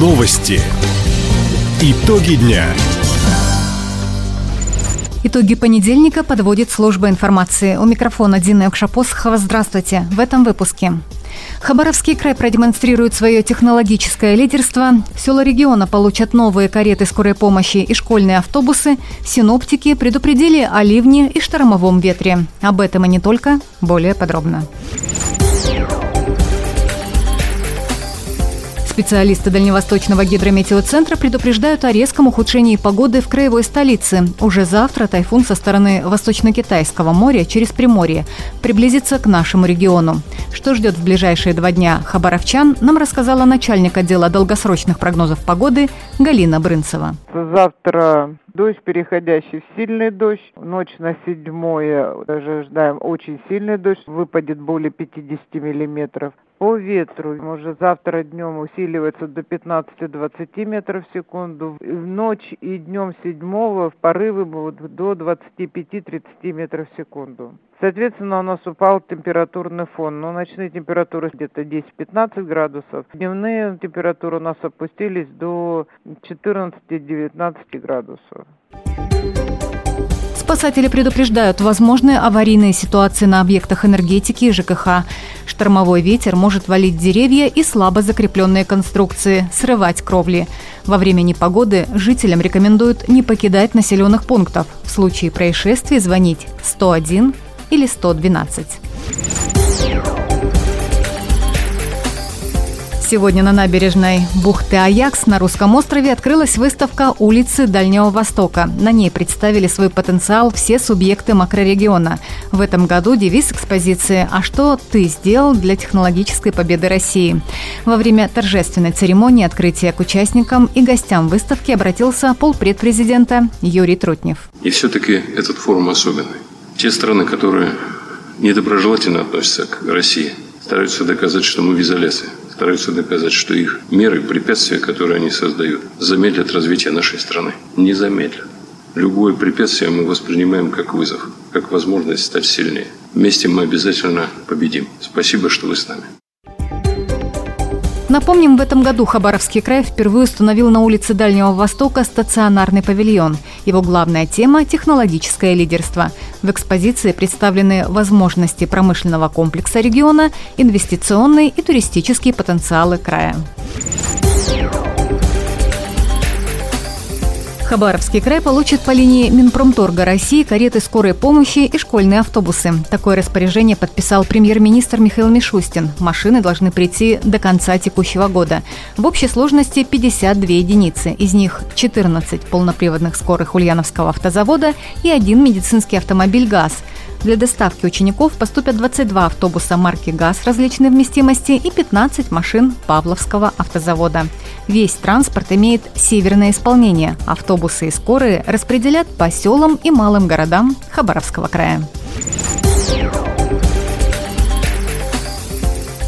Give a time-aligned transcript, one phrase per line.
[0.00, 0.58] Новости.
[1.82, 2.64] Итоги дня.
[5.24, 7.76] Итоги понедельника подводит служба информации.
[7.76, 9.36] У микрофона Дина Экшапосхова.
[9.36, 10.06] Здравствуйте.
[10.10, 10.94] В этом выпуске.
[11.60, 14.92] Хабаровский край продемонстрирует свое технологическое лидерство.
[15.18, 18.96] Села региона получат новые кареты скорой помощи и школьные автобусы.
[19.22, 22.46] Синоптики предупредили о ливне и штормовом ветре.
[22.62, 23.60] Об этом и не только.
[23.82, 24.64] Более подробно.
[29.00, 34.26] Специалисты Дальневосточного гидрометеоцентра предупреждают о резком ухудшении погоды в краевой столице.
[34.42, 38.26] Уже завтра тайфун со стороны Восточно-Китайского моря через Приморье
[38.60, 40.20] приблизится к нашему региону.
[40.52, 46.60] Что ждет в ближайшие два дня хабаровчан, нам рассказала начальник отдела долгосрочных прогнозов погоды Галина
[46.60, 47.14] Брынцева.
[47.32, 50.52] Завтра дождь, переходящий в сильный дождь.
[50.56, 56.32] Ночь на седьмое даже ждаем очень сильный дождь, выпадет более 50 миллиметров.
[56.58, 61.78] По ветру может завтра днем усиливается до 15-20 метров в секунду.
[61.80, 67.54] В ночь и днем седьмого в порывы будут до 25-30 метров в секунду.
[67.80, 70.20] Соответственно, у нас упал температурный фон.
[70.20, 73.06] Но ночные температуры где-то 10-15 градусов.
[73.14, 78.39] Дневные температуры у нас опустились до 14-19 градусов.
[80.50, 85.04] Спасатели предупреждают возможные аварийные ситуации на объектах энергетики и ЖКХ.
[85.46, 90.48] Штормовой ветер может валить деревья и слабо закрепленные конструкции, срывать кровли.
[90.86, 94.66] Во время непогоды жителям рекомендуют не покидать населенных пунктов.
[94.82, 97.32] В случае происшествий звонить 101
[97.70, 98.89] или 112.
[103.10, 108.70] Сегодня на набережной бухты Аякс на Русском острове открылась выставка «Улицы Дальнего Востока».
[108.78, 112.20] На ней представили свой потенциал все субъекты макрорегиона.
[112.52, 117.42] В этом году девиз экспозиции «А что ты сделал для технологической победы России?».
[117.84, 124.38] Во время торжественной церемонии открытия к участникам и гостям выставки обратился полпредпрезидента Юрий Трутнев.
[124.62, 126.38] И все-таки этот форум особенный.
[126.76, 127.72] Те страны, которые
[128.38, 130.32] недоброжелательно относятся к России,
[130.62, 132.28] стараются доказать, что мы в изоляции
[132.60, 137.54] стараются доказать, что их меры, препятствия, которые они создают, замедлят развитие нашей страны.
[137.78, 138.48] Не замедлят.
[138.94, 142.88] Любое препятствие мы воспринимаем как вызов, как возможность стать сильнее.
[143.14, 144.86] Вместе мы обязательно победим.
[145.00, 146.04] Спасибо, что вы с нами.
[148.10, 153.38] Напомним, в этом году Хабаровский край впервые установил на улице Дальнего Востока стационарный павильон.
[153.66, 156.10] Его главная тема– технологическое лидерство.
[156.42, 163.36] В экспозиции представлены возможности промышленного комплекса региона, инвестиционные и туристические потенциалы края.
[167.70, 172.72] Хабаровский край получит по линии Минпромторга России кареты скорой помощи и школьные автобусы.
[172.90, 175.92] Такое распоряжение подписал премьер-министр Михаил Мишустин.
[176.00, 178.64] Машины должны прийти до конца текущего года.
[178.96, 181.12] В общей сложности 52 единицы.
[181.12, 186.72] Из них 14 полноприводных скорых Ульяновского автозавода и один медицинский автомобиль «ГАЗ».
[187.22, 194.26] Для доставки учеников поступят 22 автобуса марки ГАЗ различной вместимости и 15 машин Павловского автозавода.
[194.68, 197.16] Весь транспорт имеет северное исполнение.
[197.26, 201.82] Автобусы и скорые распределят по селам и малым городам Хабаровского края.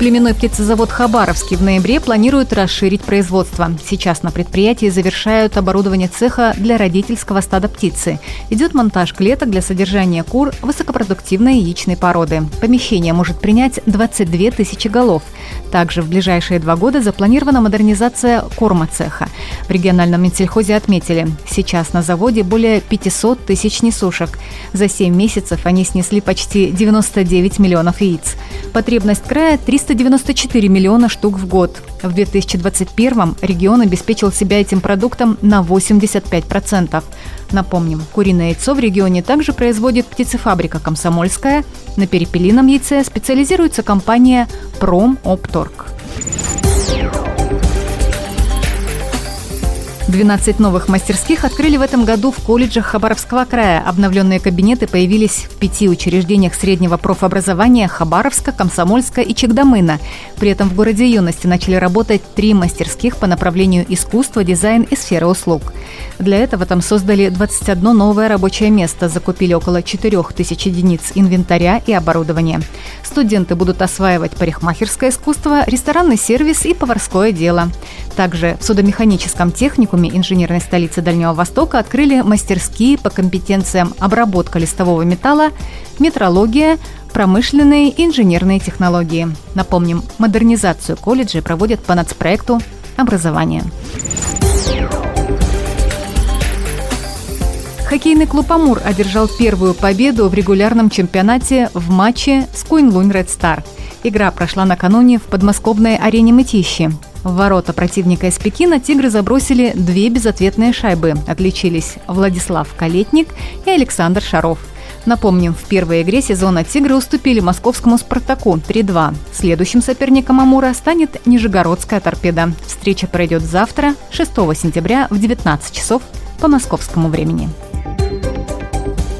[0.00, 3.70] Племенной птицезавод «Хабаровский» в ноябре планирует расширить производство.
[3.86, 8.18] Сейчас на предприятии завершают оборудование цеха для родительского стада птицы.
[8.48, 12.44] Идет монтаж клеток для содержания кур высокопродуктивной яичной породы.
[12.62, 15.22] Помещение может принять 22 тысячи голов.
[15.70, 19.28] Также в ближайшие два года запланирована модернизация корма цеха.
[19.68, 24.38] В региональном Минсельхозе отметили, сейчас на заводе более 500 тысяч несушек.
[24.72, 28.36] За 7 месяцев они снесли почти 99 миллионов яиц.
[28.72, 29.58] Потребность края
[29.90, 31.82] 394 миллиона штук в год.
[32.00, 37.02] В 2021 регион обеспечил себя этим продуктом на 85%.
[37.50, 41.64] Напомним, куриное яйцо в регионе также производит птицефабрика «Комсомольская».
[41.96, 44.46] На перепелином яйце специализируется компания
[44.78, 45.89] «Промопторг».
[50.10, 53.80] 12 новых мастерских открыли в этом году в колледжах Хабаровского края.
[53.86, 60.00] Обновленные кабинеты появились в пяти учреждениях среднего профобразования Хабаровска, Комсомольска и Чегдамына.
[60.36, 65.26] При этом в городе юности начали работать три мастерских по направлению искусства, дизайн и сферы
[65.26, 65.62] услуг.
[66.18, 72.60] Для этого там создали 21 новое рабочее место, закупили около 4000 единиц инвентаря и оборудования.
[73.04, 77.70] Студенты будут осваивать парикмахерское искусство, ресторанный сервис и поварское дело.
[78.16, 85.50] Также в судомеханическом техникуме инженерной столицы Дальнего Востока открыли мастерские по компетенциям обработка листового металла,
[85.98, 86.78] метрология,
[87.12, 89.28] промышленные и инженерные технологии.
[89.54, 92.60] Напомним, модернизацию колледжей проводят по нацпроекту
[92.96, 93.64] образования.
[97.90, 103.64] Хоккейный клуб «Амур» одержал первую победу в регулярном чемпионате в матче с Куинлунь Ред Стар.
[104.04, 106.92] Игра прошла накануне в подмосковной арене Мытищи.
[107.22, 111.14] В ворота противника из Пекина «Тигры» забросили две безответные шайбы.
[111.26, 113.28] Отличились Владислав Калетник
[113.66, 114.58] и Александр Шаров.
[115.06, 119.14] Напомним, в первой игре сезона «Тигры» уступили московскому «Спартаку» 3-2.
[119.32, 122.52] Следующим соперником «Амура» станет Нижегородская «Торпеда».
[122.66, 126.02] Встреча пройдет завтра, 6 сентября в 19 часов
[126.40, 127.50] по московскому времени.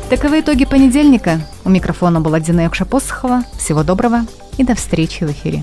[0.08, 1.40] Таковы итоги понедельника.
[1.64, 3.44] У микрофона была Дина Якша-Посохова.
[3.58, 4.22] Всего доброго
[4.56, 5.62] и до встречи в эфире.